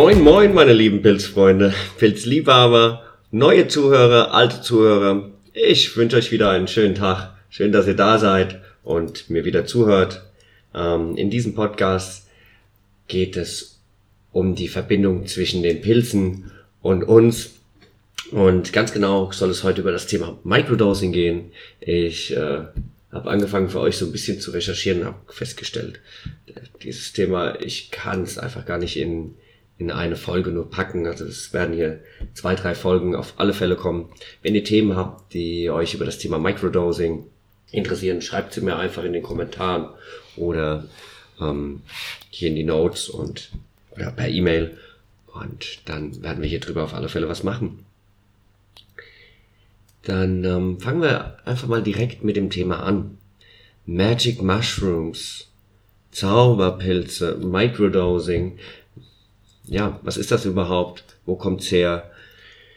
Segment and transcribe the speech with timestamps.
[0.00, 3.02] Moin, moin, meine lieben Pilzfreunde, Pilzliebhaber,
[3.32, 5.32] neue Zuhörer, alte Zuhörer.
[5.52, 7.34] Ich wünsche euch wieder einen schönen Tag.
[7.50, 10.22] Schön, dass ihr da seid und mir wieder zuhört.
[10.72, 12.28] Ähm, in diesem Podcast
[13.08, 13.80] geht es
[14.30, 17.54] um die Verbindung zwischen den Pilzen und uns.
[18.30, 21.50] Und ganz genau soll es heute über das Thema Microdosing gehen.
[21.80, 22.60] Ich äh,
[23.10, 25.98] habe angefangen für euch so ein bisschen zu recherchieren und habe festgestellt,
[26.84, 29.34] dieses Thema, ich kann es einfach gar nicht in,
[29.78, 31.06] in eine Folge nur packen.
[31.06, 32.00] Also es werden hier
[32.34, 34.10] zwei, drei Folgen auf alle Fälle kommen.
[34.42, 37.26] Wenn ihr Themen habt, die euch über das Thema Microdosing
[37.70, 39.88] interessieren, schreibt sie mir einfach in den Kommentaren
[40.36, 40.84] oder
[41.40, 41.82] ähm,
[42.30, 43.50] hier in die Notes und
[43.92, 44.76] oder per E-Mail.
[45.32, 47.84] Und dann werden wir hier drüber auf alle Fälle was machen.
[50.02, 53.18] Dann ähm, fangen wir einfach mal direkt mit dem Thema an.
[53.84, 55.48] Magic Mushrooms,
[56.10, 58.58] Zauberpilze, Microdosing.
[59.70, 61.04] Ja, was ist das überhaupt?
[61.26, 62.10] Wo kommt's her?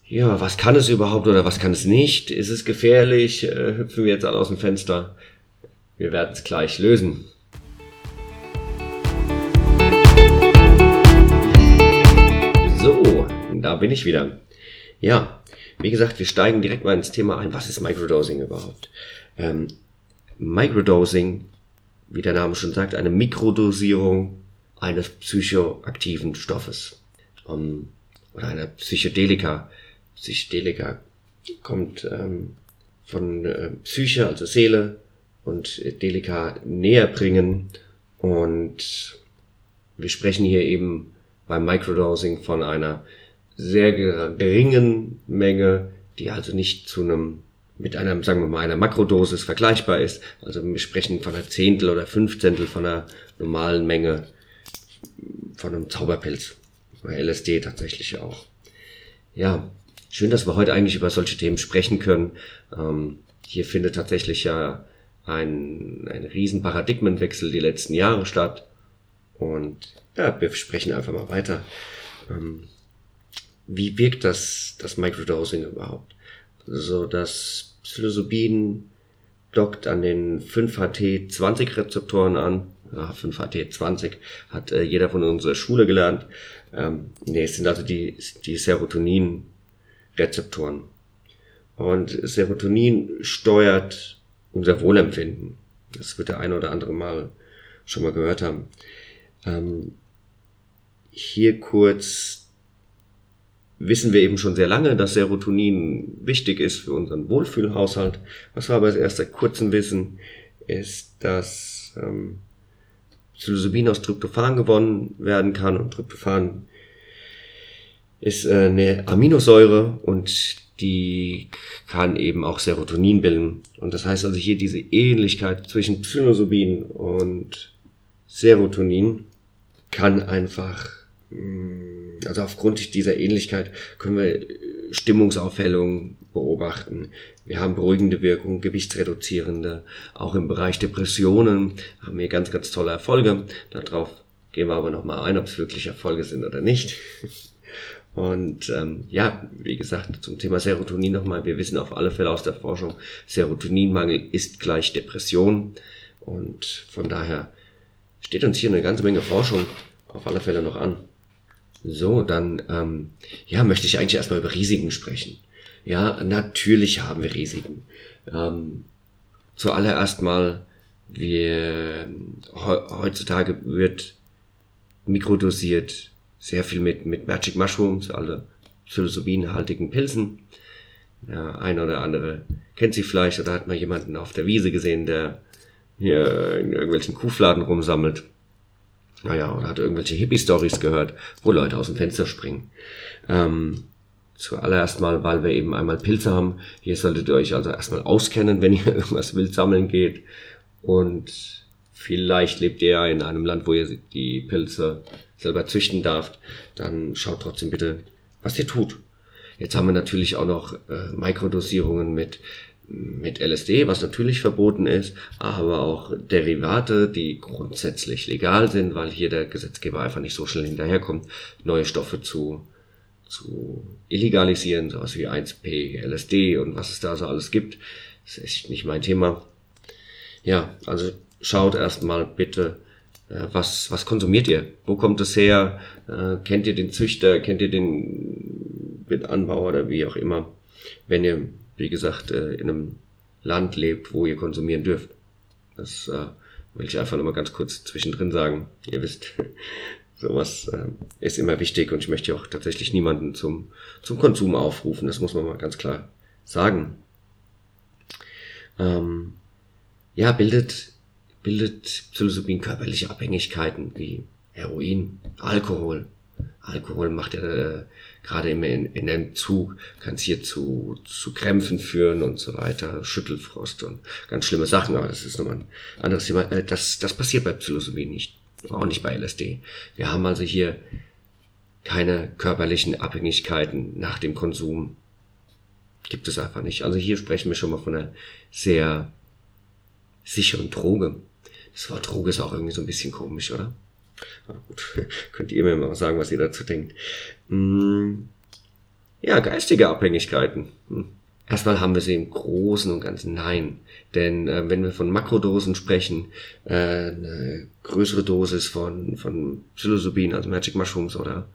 [0.05, 2.31] Ja, was kann es überhaupt oder was kann es nicht?
[2.31, 3.45] Ist es gefährlich?
[3.47, 5.15] Äh, hüpfen wir jetzt alle aus dem Fenster?
[5.97, 7.23] Wir werden es gleich lösen.
[12.77, 14.41] So, da bin ich wieder.
[14.99, 15.41] Ja,
[15.79, 17.53] wie gesagt, wir steigen direkt mal ins Thema ein.
[17.53, 18.89] Was ist Microdosing überhaupt?
[19.37, 19.67] Ähm,
[20.37, 21.45] Microdosing,
[22.09, 24.41] wie der Name schon sagt, eine Mikrodosierung
[24.81, 26.99] eines psychoaktiven Stoffes
[27.47, 27.87] ähm,
[28.33, 29.71] oder einer Psychedelika.
[30.15, 30.99] Psychedelika
[31.63, 32.57] kommt ähm,
[33.05, 34.99] von äh, Psyche, also Seele,
[35.43, 37.69] und Delika näher bringen.
[38.19, 39.17] Und
[39.97, 41.15] wir sprechen hier eben
[41.47, 43.03] beim Microdosing von einer
[43.57, 47.39] sehr geringen Menge, die also nicht zu einem
[47.79, 50.21] mit einer, sagen wir mal, einer Makrodosis vergleichbar ist.
[50.43, 53.07] Also wir sprechen von einer Zehntel oder Fünfzehntel von einer
[53.39, 54.27] normalen Menge
[55.57, 56.55] von einem Zauberpilz.
[57.03, 58.45] Bei LSD tatsächlich auch.
[59.33, 59.71] Ja,
[60.09, 62.31] schön, dass wir heute eigentlich über solche Themen sprechen können.
[62.77, 64.85] Ähm, hier findet tatsächlich ja
[65.25, 68.67] ein, ein riesen Paradigmenwechsel die letzten Jahre statt.
[69.35, 71.63] Und ja, wir sprechen einfach mal weiter.
[72.29, 72.67] Ähm,
[73.67, 76.15] wie wirkt das, das Microdosing überhaupt?
[76.65, 78.89] So, das Psilocybin
[79.51, 82.67] dockt an den 5HT20-Rezeptoren an.
[82.93, 84.13] Ja, 5HT20
[84.49, 86.25] hat äh, jeder von unserer Schule gelernt.
[86.73, 90.83] Ähm, nee, es sind also die, die Serotonin-Rezeptoren.
[91.77, 94.19] Und Serotonin steuert
[94.51, 95.55] unser Wohlempfinden.
[95.97, 97.29] Das wird der eine oder andere mal
[97.85, 98.67] schon mal gehört haben.
[99.45, 99.93] Ähm,
[101.11, 102.47] hier kurz
[103.79, 108.19] wissen wir eben schon sehr lange, dass Serotonin wichtig ist für unseren Wohlfühlhaushalt.
[108.53, 110.19] Was wir aber erst seit kurzem wissen,
[110.67, 112.37] ist, dass ähm,
[113.41, 116.67] Psilocybin aus Tryptophan gewonnen werden kann und Tryptophan
[118.19, 121.49] ist äh, eine Aminosäure und die
[121.87, 123.61] kann eben auch Serotonin bilden.
[123.79, 127.73] Und das heißt also hier diese Ähnlichkeit zwischen Psilocybin und
[128.27, 129.25] Serotonin
[129.89, 130.87] kann einfach
[131.31, 134.45] mh, also aufgrund dieser Ähnlichkeit können wir
[134.91, 137.09] Stimmungsaufhellungen beobachten.
[137.45, 139.83] Wir haben beruhigende Wirkung, gewichtsreduzierende.
[140.13, 143.45] Auch im Bereich Depressionen haben wir ganz, ganz tolle Erfolge.
[143.71, 144.09] Darauf
[144.51, 146.97] gehen wir aber nochmal ein, ob es wirklich Erfolge sind oder nicht.
[148.13, 151.45] Und ähm, ja, wie gesagt, zum Thema Serotonin nochmal.
[151.45, 155.75] Wir wissen auf alle Fälle aus der Forschung, Serotoninmangel ist gleich Depression.
[156.19, 157.51] Und von daher
[158.19, 159.65] steht uns hier eine ganze Menge Forschung
[160.09, 160.97] auf alle Fälle noch an.
[161.83, 163.09] So, dann ähm,
[163.47, 165.37] ja, möchte ich eigentlich erstmal über Risiken sprechen.
[165.83, 167.83] Ja, natürlich haben wir Risiken.
[168.31, 168.85] Ähm,
[169.55, 170.65] zuallererst mal,
[171.07, 172.07] wir
[172.53, 174.15] heutzutage wird
[175.05, 178.45] mikrodosiert sehr viel mit, mit Magic Mushrooms, alle
[178.85, 180.39] psilocybinhaltigen Pilzen.
[181.27, 185.05] Ja, ein oder andere kennt sie vielleicht oder hat mal jemanden auf der Wiese gesehen,
[185.05, 185.41] der
[185.99, 188.23] hier in irgendwelchen Kuhfladen rumsammelt.
[189.23, 191.13] Naja, oder hat irgendwelche Hippie-Stories gehört,
[191.43, 192.71] wo Leute aus dem Fenster springen.
[193.29, 193.83] Ähm,
[194.35, 196.59] zuallererst mal, weil wir eben einmal Pilze haben.
[196.81, 200.23] Hier solltet ihr euch also erstmal auskennen, wenn ihr irgendwas wild sammeln geht.
[200.81, 205.03] Und vielleicht lebt ihr ja in einem Land, wo ihr die Pilze
[205.37, 206.37] selber züchten darf.
[206.75, 207.99] Dann schaut trotzdem bitte,
[208.41, 208.97] was ihr tut.
[209.59, 212.39] Jetzt haben wir natürlich auch noch äh, Mikrodosierungen mit
[212.91, 219.29] mit LSD, was natürlich verboten ist, aber auch Derivate, die grundsätzlich legal sind, weil hier
[219.29, 221.27] der Gesetzgeber einfach nicht so schnell hinterherkommt,
[221.63, 222.67] neue Stoffe zu,
[223.27, 227.77] zu illegalisieren, sowas wie 1P, LSD und was es da so alles gibt.
[228.25, 229.45] Das ist echt nicht mein Thema.
[230.43, 232.77] Ja, also schaut erstmal bitte,
[233.29, 234.65] äh, was, was konsumiert ihr?
[234.85, 235.79] Wo kommt es her?
[236.07, 237.39] Äh, kennt ihr den Züchter?
[237.39, 240.49] Kennt ihr den, Anbauer oder wie auch immer?
[241.07, 241.49] Wenn ihr,
[241.81, 242.95] wie gesagt, äh, in einem
[243.43, 245.09] Land lebt, wo ihr konsumieren dürft.
[245.75, 246.27] Das äh,
[246.75, 248.67] will ich einfach nochmal ganz kurz zwischendrin sagen.
[248.89, 249.33] Ihr wisst,
[250.15, 250.85] sowas äh,
[251.19, 253.71] ist immer wichtig und ich möchte auch tatsächlich niemanden zum,
[254.03, 255.07] zum Konsum aufrufen.
[255.07, 256.07] Das muss man mal ganz klar
[256.45, 256.97] sagen.
[258.77, 259.33] Ähm,
[260.15, 260.91] ja, bildet,
[261.41, 264.23] bildet Psilocybin körperliche Abhängigkeiten wie
[264.53, 266.05] Heroin, Alkohol.
[266.61, 267.85] Alkohol macht ja äh,
[268.23, 273.03] gerade im in, in Entzug, kann es hier zu, zu Krämpfen führen und so weiter,
[273.03, 275.67] Schüttelfrost und ganz schlimme Sachen, aber das ist nochmal ein
[276.01, 276.51] anderes Thema.
[276.51, 278.37] Äh, das, das passiert bei Psilocybin nicht,
[278.69, 279.59] auch nicht bei LSD.
[279.95, 280.77] Wir haben also hier
[281.83, 284.97] keine körperlichen Abhängigkeiten nach dem Konsum.
[286.09, 286.83] Gibt es einfach nicht.
[286.83, 288.13] Also hier sprechen wir schon mal von einer
[288.51, 289.11] sehr
[290.23, 291.15] sicheren Droge.
[291.73, 293.73] Das Wort Droge ist auch irgendwie so ein bisschen komisch, oder?
[294.47, 294.97] Aber gut,
[295.31, 296.93] könnt ihr mir mal sagen, was ihr dazu denkt.
[297.49, 298.29] Hm,
[299.21, 300.69] ja, geistige Abhängigkeiten.
[300.89, 301.05] Hm.
[301.51, 303.79] Erstmal haben wir sie im Großen und Ganzen nein.
[304.15, 306.31] Denn äh, wenn wir von Makrodosen sprechen,
[306.63, 311.47] äh, eine größere Dosis von, von Psilocybin, also Magic Mushrooms oder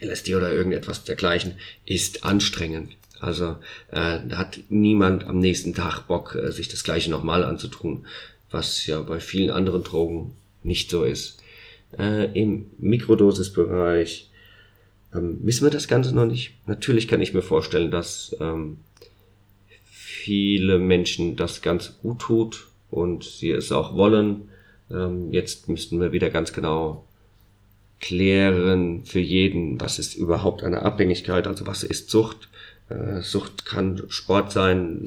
[0.00, 2.96] LSD oder irgendetwas dergleichen, ist anstrengend.
[3.20, 3.56] Also
[3.90, 8.06] äh, hat niemand am nächsten Tag Bock, äh, sich das gleiche nochmal anzutun,
[8.50, 11.42] was ja bei vielen anderen Drogen nicht so ist.
[11.96, 14.30] Äh, Im Mikrodosisbereich
[15.14, 16.54] ähm, wissen wir das Ganze noch nicht.
[16.66, 18.78] Natürlich kann ich mir vorstellen, dass ähm,
[19.84, 24.48] viele Menschen das Ganze gut tut und sie es auch wollen.
[24.90, 27.04] Ähm, jetzt müssten wir wieder ganz genau
[28.00, 32.48] klären für jeden, was ist überhaupt eine Abhängigkeit, also was ist Sucht,
[32.88, 34.98] äh, Sucht kann Sport sein,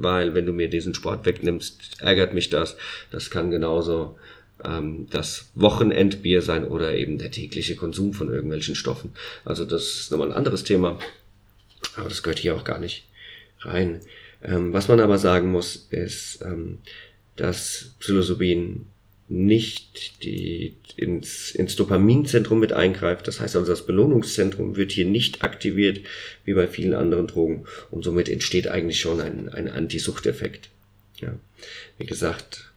[0.00, 2.76] weil wenn du mir diesen Sport wegnimmst, ärgert mich das.
[3.10, 4.16] Das kann genauso
[4.64, 9.12] ähm, das Wochenendbier sein oder eben der tägliche Konsum von irgendwelchen Stoffen.
[9.44, 10.98] Also das ist nochmal ein anderes Thema,
[11.96, 13.06] aber das gehört hier auch gar nicht
[13.60, 14.00] rein.
[14.42, 16.78] Ähm, was man aber sagen muss, ist, ähm,
[17.36, 18.86] dass Psilocybin
[19.28, 23.26] nicht die, ins, ins Dopaminzentrum mit eingreift.
[23.26, 26.00] Das heißt also, das Belohnungszentrum wird hier nicht aktiviert,
[26.44, 27.64] wie bei vielen anderen Drogen.
[27.90, 30.68] Und somit entsteht eigentlich schon ein, ein Antisuchteffekt.
[31.20, 31.34] Ja.
[31.98, 32.70] Wie gesagt,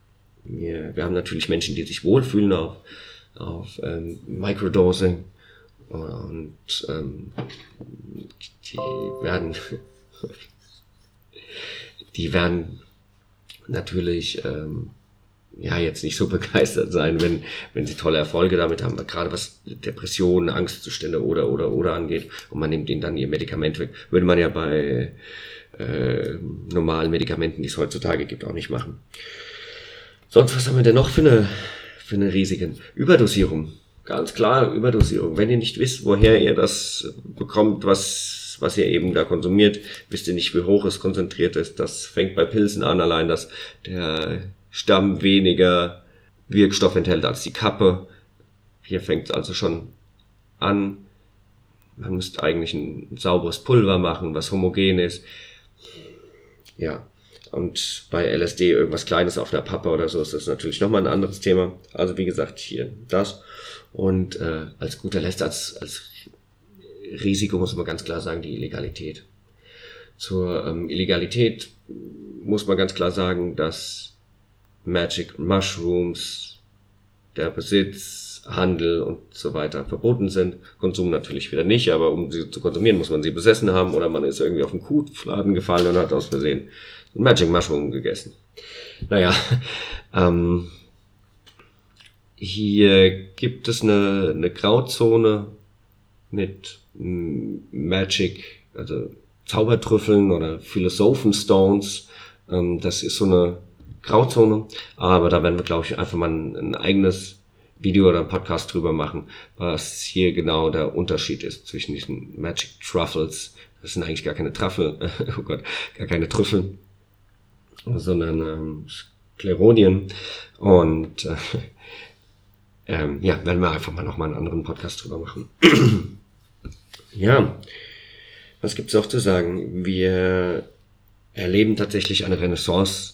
[0.44, 2.78] wir, wir haben natürlich Menschen, die sich wohlfühlen auf,
[3.36, 5.24] auf ähm, Microdosing.
[5.90, 6.56] Und
[6.88, 7.32] ähm,
[8.66, 8.78] die
[9.24, 9.56] werden
[12.16, 12.82] die werden
[13.68, 14.90] natürlich ähm,
[15.58, 17.44] ja jetzt nicht so begeistert sein, wenn,
[17.74, 22.60] wenn sie tolle Erfolge damit haben, gerade was Depressionen, Angstzustände oder oder oder angeht und
[22.60, 25.12] man nimmt ihnen dann ihr Medikament weg, würde man ja bei
[25.78, 26.34] äh,
[26.74, 29.00] normalen Medikamenten, die es heutzutage gibt, auch nicht machen.
[30.30, 31.50] Sonst, was haben wir denn noch für eine,
[31.98, 33.74] für eine riesigen Überdosierung?
[34.06, 35.38] Ganz klar, Überdosierung.
[35.38, 39.80] Wenn ihr nicht wisst, woher ihr das bekommt, was, was ihr eben da konsumiert,
[40.10, 41.80] wisst ihr nicht, wie hoch es konzentriert ist.
[41.80, 43.50] Das fängt bei Pilzen an, allein, dass
[43.88, 46.04] der Stamm weniger
[46.48, 48.08] Wirkstoff enthält als die Kappe.
[48.84, 49.90] Hier fängt es also schon
[50.60, 50.98] an.
[51.98, 55.24] Man müsste eigentlich ein sauberes Pulver machen, was homogen ist.
[56.78, 57.06] Ja.
[57.52, 61.14] Und bei LSD irgendwas Kleines auf einer Pappe oder so ist das natürlich nochmal ein
[61.14, 61.74] anderes Thema.
[61.94, 63.42] Also wie gesagt, hier das.
[63.92, 66.04] Und äh, als guter Letzt, als, als
[67.24, 69.26] Risiko muss man ganz klar sagen, die Illegalität.
[70.18, 71.70] Zur ähm, Illegalität
[72.44, 74.16] muss man ganz klar sagen, dass
[74.86, 76.60] Magic Mushrooms,
[77.36, 80.58] der Besitz, Handel und so weiter verboten sind.
[80.80, 84.10] Konsum natürlich wieder nicht, aber um sie zu konsumieren, muss man sie besessen haben oder
[84.10, 86.70] man ist irgendwie auf den Kuhfladen gefallen und hat aus Versehen
[87.14, 88.34] Magic Mushroom gegessen.
[89.10, 89.34] Naja,
[90.14, 90.70] ähm,
[92.36, 95.48] hier gibt es eine, eine Grauzone
[96.32, 99.10] mit Magic, also
[99.46, 102.08] Zaubertrüffeln oder Philosophenstones.
[102.50, 103.58] Ähm, das ist so eine
[104.02, 107.40] Grauzone, aber da werden wir, glaube ich, einfach mal ein, ein eigenes
[107.80, 113.56] Video oder Podcast drüber machen, was hier genau der Unterschied ist zwischen diesen Magic Truffles.
[113.82, 115.64] Das sind eigentlich gar keine Truffel, oh Gott,
[115.98, 116.78] gar keine Trüffel,
[117.98, 120.08] sondern ähm, Skleronien.
[120.58, 121.36] Und äh,
[122.88, 125.50] ähm, ja, werden wir einfach mal nochmal einen anderen Podcast drüber machen.
[127.14, 127.58] ja,
[128.62, 129.86] was gibt's auch zu sagen?
[129.86, 130.70] Wir
[131.34, 133.14] erleben tatsächlich eine Renaissance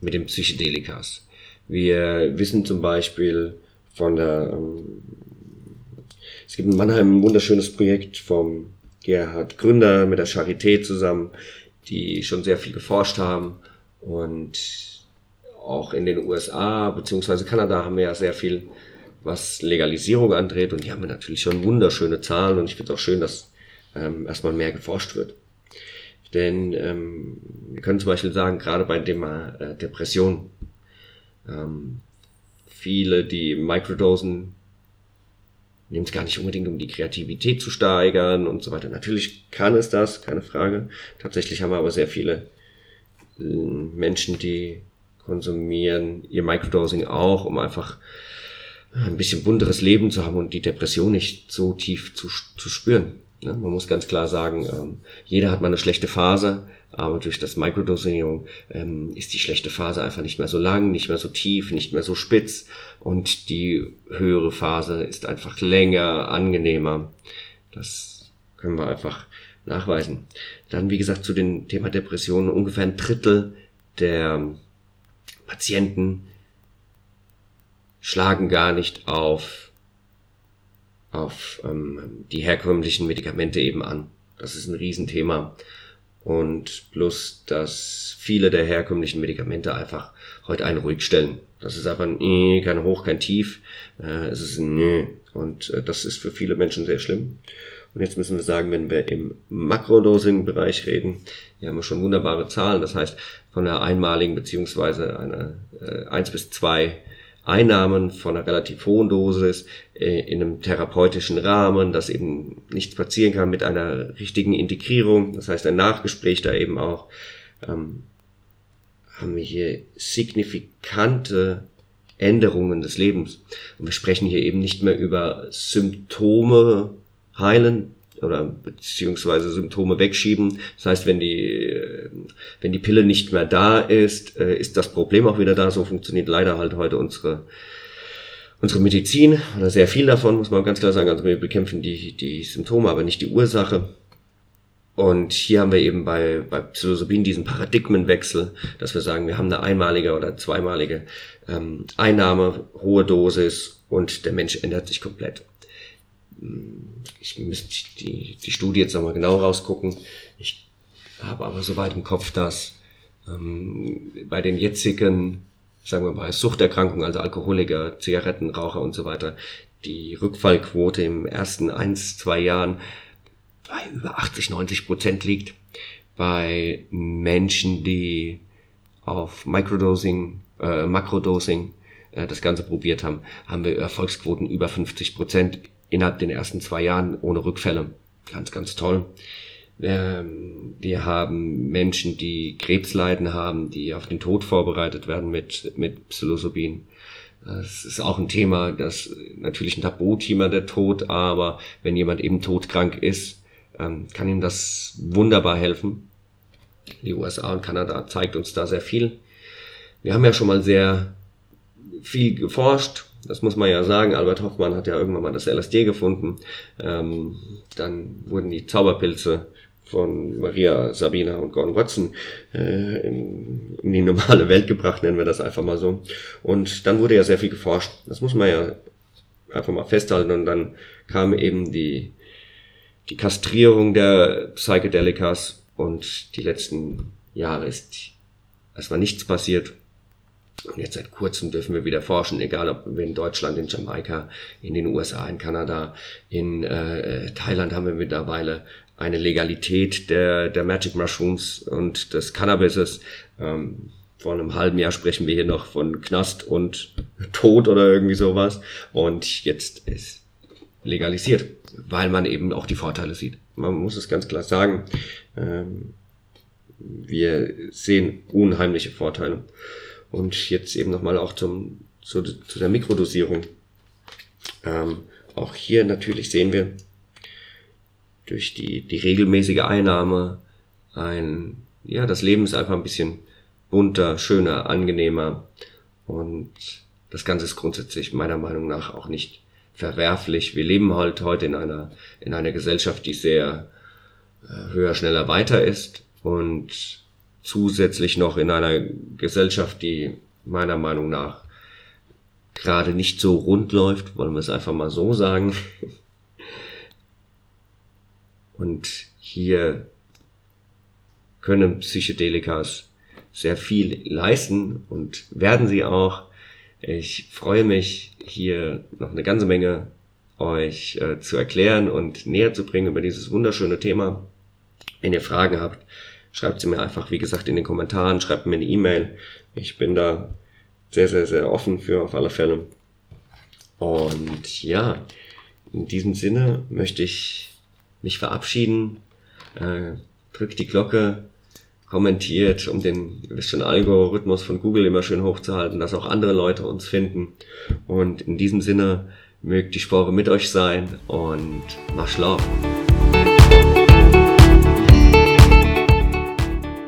[0.00, 1.26] mit den Psychedelikas.
[1.68, 3.54] Wir wissen zum Beispiel
[3.94, 5.02] von der, ähm,
[6.46, 11.30] es gibt in Mannheim ein wunderschönes Projekt vom Gerhard Gründer mit der Charité zusammen,
[11.88, 13.56] die schon sehr viel geforscht haben.
[14.00, 14.58] Und
[15.64, 18.68] auch in den USA beziehungsweise Kanada haben wir ja sehr viel,
[19.22, 22.58] was Legalisierung andreht und die haben wir natürlich schon wunderschöne Zahlen.
[22.58, 23.50] Und ich finde es auch schön, dass
[23.94, 25.34] ähm, erstmal mehr geforscht wird.
[26.34, 27.38] Denn ähm,
[27.70, 30.50] wir können zum Beispiel sagen, gerade bei dem Thema äh, Depression,
[31.48, 32.00] ähm,
[32.66, 34.54] viele, die Microdosen
[35.92, 38.88] nehmen es gar nicht unbedingt, um die Kreativität zu steigern und so weiter.
[38.88, 40.88] Natürlich kann es das, keine Frage.
[41.18, 42.46] Tatsächlich haben wir aber sehr viele
[43.38, 44.80] äh, Menschen, die
[45.24, 47.98] konsumieren ihr Microdosing auch, um einfach
[48.94, 53.12] ein bisschen bunteres Leben zu haben und die Depression nicht so tief zu, zu spüren.
[53.40, 57.38] Ja, man muss ganz klar sagen, ähm, jeder hat mal eine schlechte Phase, aber durch
[57.38, 61.28] das Microdosing ähm, ist die schlechte Phase einfach nicht mehr so lang, nicht mehr so
[61.28, 62.66] tief, nicht mehr so spitz
[63.00, 67.12] und die höhere Phase ist einfach länger, angenehmer.
[67.72, 69.26] Das können wir einfach
[69.64, 70.26] nachweisen.
[70.68, 72.50] Dann, wie gesagt, zu dem Thema Depressionen.
[72.50, 73.54] Ungefähr ein Drittel
[73.98, 74.54] der
[75.46, 76.26] Patienten
[78.00, 79.70] schlagen gar nicht auf
[81.12, 84.08] auf ähm, die herkömmlichen Medikamente eben an.
[84.38, 85.54] Das ist ein Riesenthema.
[86.24, 90.12] Und plus, dass viele der herkömmlichen Medikamente einfach
[90.46, 91.38] heute einen ruhig stellen.
[91.60, 93.60] Das ist einfach ein äh, kein Hoch, kein Tief.
[94.00, 95.06] Äh, es ist ein Nö.
[95.32, 97.38] Und äh, das ist für viele Menschen sehr schlimm.
[97.94, 101.24] Und jetzt müssen wir sagen, wenn wir im Makrodosing-Bereich reden,
[101.58, 102.80] hier haben wir schon wunderbare Zahlen.
[102.80, 103.16] Das heißt,
[103.52, 106.96] von einer einmaligen beziehungsweise einer äh, 1 bis 2
[107.44, 113.32] Einnahmen von einer relativ hohen Dosis äh, in einem therapeutischen Rahmen, dass eben nichts passieren
[113.32, 117.08] kann mit einer richtigen Integrierung, das heißt ein Nachgespräch da eben auch,
[117.66, 118.04] ähm,
[119.16, 121.64] haben wir hier signifikante
[122.18, 123.42] Änderungen des Lebens.
[123.78, 126.94] Und wir sprechen hier eben nicht mehr über Symptome
[127.36, 130.58] heilen, oder beziehungsweise Symptome wegschieben.
[130.76, 131.51] Das heißt, wenn die,
[132.60, 135.70] wenn die Pille nicht mehr da ist, äh, ist das Problem auch wieder da.
[135.70, 137.46] So funktioniert leider halt heute unsere,
[138.60, 141.08] unsere Medizin oder sehr viel davon, muss man ganz klar sagen.
[141.08, 143.88] Also wir bekämpfen die, die Symptome, aber nicht die Ursache.
[144.94, 149.46] Und hier haben wir eben bei, bei Psilocybin diesen Paradigmenwechsel, dass wir sagen, wir haben
[149.46, 151.02] eine einmalige oder zweimalige
[151.48, 155.42] ähm, Einnahme, hohe Dosis und der Mensch ändert sich komplett
[157.20, 157.68] ich müsste
[158.00, 159.96] die, die Studie jetzt nochmal genau rausgucken.
[160.38, 160.68] Ich
[161.20, 162.74] habe aber soweit im Kopf, dass
[163.28, 165.46] ähm, bei den jetzigen,
[165.84, 169.36] sagen wir mal, Suchterkrankungen, also Alkoholiker, Zigarettenraucher und so weiter,
[169.84, 172.80] die Rückfallquote im ersten eins, zwei Jahren
[173.68, 175.54] bei über 80, 90 Prozent liegt.
[176.16, 178.40] Bei Menschen, die
[179.04, 181.72] auf Microdosing, äh, Makrodosing
[182.12, 185.58] äh, das Ganze probiert haben, haben wir Erfolgsquoten über 50 Prozent
[185.90, 187.90] innerhalb den ersten zwei Jahren ohne Rückfälle.
[188.30, 189.06] Ganz, ganz toll.
[189.82, 196.08] Ähm, wir haben Menschen, die Krebsleiden haben, die auf den Tod vorbereitet werden mit, mit
[196.08, 196.86] Psilocybin.
[197.44, 202.40] Das ist auch ein Thema, das natürlich ein Tabuthema der Tod, aber wenn jemand eben
[202.40, 203.42] todkrank ist,
[203.78, 206.08] ähm, kann ihm das wunderbar helfen.
[207.02, 209.18] Die USA und Kanada zeigt uns da sehr viel.
[210.02, 211.14] Wir haben ja schon mal sehr
[212.02, 214.14] viel geforscht das muss man ja sagen.
[214.14, 216.36] Albert Hoffmann hat ja irgendwann mal das LSD gefunden.
[216.80, 217.36] Ähm,
[217.76, 219.46] dann wurden die Zauberpilze
[219.84, 222.14] von Maria Sabina und Gordon Watson
[222.54, 226.02] äh, in, die normale Welt gebracht, nennen wir das einfach mal so.
[226.42, 227.90] Und dann wurde ja sehr viel geforscht.
[228.06, 228.76] Das muss man ja
[229.52, 230.30] einfach mal festhalten.
[230.30, 230.74] Und dann
[231.06, 232.12] kam eben die,
[233.10, 238.12] die Kastrierung der Psychedelikas und die letzten Jahre ist
[238.74, 239.72] erstmal nichts passiert.
[240.64, 244.28] Und jetzt seit kurzem dürfen wir wieder forschen, egal ob wir in Deutschland, in Jamaika,
[244.60, 245.94] in den USA, in Kanada,
[246.28, 248.64] in äh, Thailand haben wir mittlerweile
[249.02, 253.00] eine Legalität der, der Magic Mushrooms und des Cannabises.
[253.38, 256.94] Ähm, vor einem halben Jahr sprechen wir hier noch von Knast und
[257.32, 258.60] Tod oder irgendwie sowas.
[258.92, 260.22] Und jetzt ist
[260.84, 261.46] legalisiert,
[261.88, 263.38] weil man eben auch die Vorteile sieht.
[263.56, 264.84] Man muss es ganz klar sagen.
[265.36, 265.94] Ähm,
[266.78, 269.44] wir sehen unheimliche Vorteile.
[270.12, 273.42] Und jetzt eben nochmal auch zum, zu, zu der Mikrodosierung.
[274.64, 274.98] Ähm,
[275.34, 276.72] auch hier natürlich sehen wir
[278.26, 280.38] durch die, die regelmäßige Einnahme
[280.94, 283.18] ein, ja, das Leben ist einfach ein bisschen
[283.70, 285.48] bunter, schöner, angenehmer
[286.06, 286.50] und
[287.10, 289.42] das Ganze ist grundsätzlich meiner Meinung nach auch nicht
[289.74, 290.54] verwerflich.
[290.54, 293.70] Wir leben halt heute in einer, in einer Gesellschaft, die sehr
[294.44, 297.00] äh, höher, schneller, weiter ist und
[297.42, 298.80] zusätzlich noch in einer
[299.16, 300.14] Gesellschaft, die
[300.44, 301.42] meiner Meinung nach
[302.54, 305.54] gerade nicht so rund läuft, wollen wir es einfach mal so sagen.
[308.54, 309.86] Und hier
[311.40, 312.88] können Psychedelikas
[313.32, 316.24] sehr viel leisten und werden sie auch.
[316.80, 319.88] Ich freue mich, hier noch eine ganze Menge
[320.38, 324.26] euch äh, zu erklären und näher zu bringen über dieses wunderschöne Thema.
[325.00, 325.84] Wenn ihr Fragen habt,
[326.32, 329.16] schreibt sie mir einfach, wie gesagt, in den Kommentaren, schreibt mir eine E-Mail.
[329.54, 330.34] Ich bin da
[330.90, 332.66] sehr, sehr, sehr offen für auf alle Fälle.
[333.78, 335.04] Und ja,
[335.72, 337.51] in diesem Sinne möchte ich
[338.02, 338.98] mich verabschieden.
[339.54, 339.92] Äh,
[340.32, 341.24] drückt die Glocke,
[341.92, 346.86] kommentiert, um den, ihr Algorithmus von Google immer schön hochzuhalten, dass auch andere Leute uns
[346.86, 347.28] finden.
[347.86, 349.10] Und in diesem Sinne
[349.42, 351.62] mögt die Spore mit euch sein und
[351.94, 352.91] mach schlafen.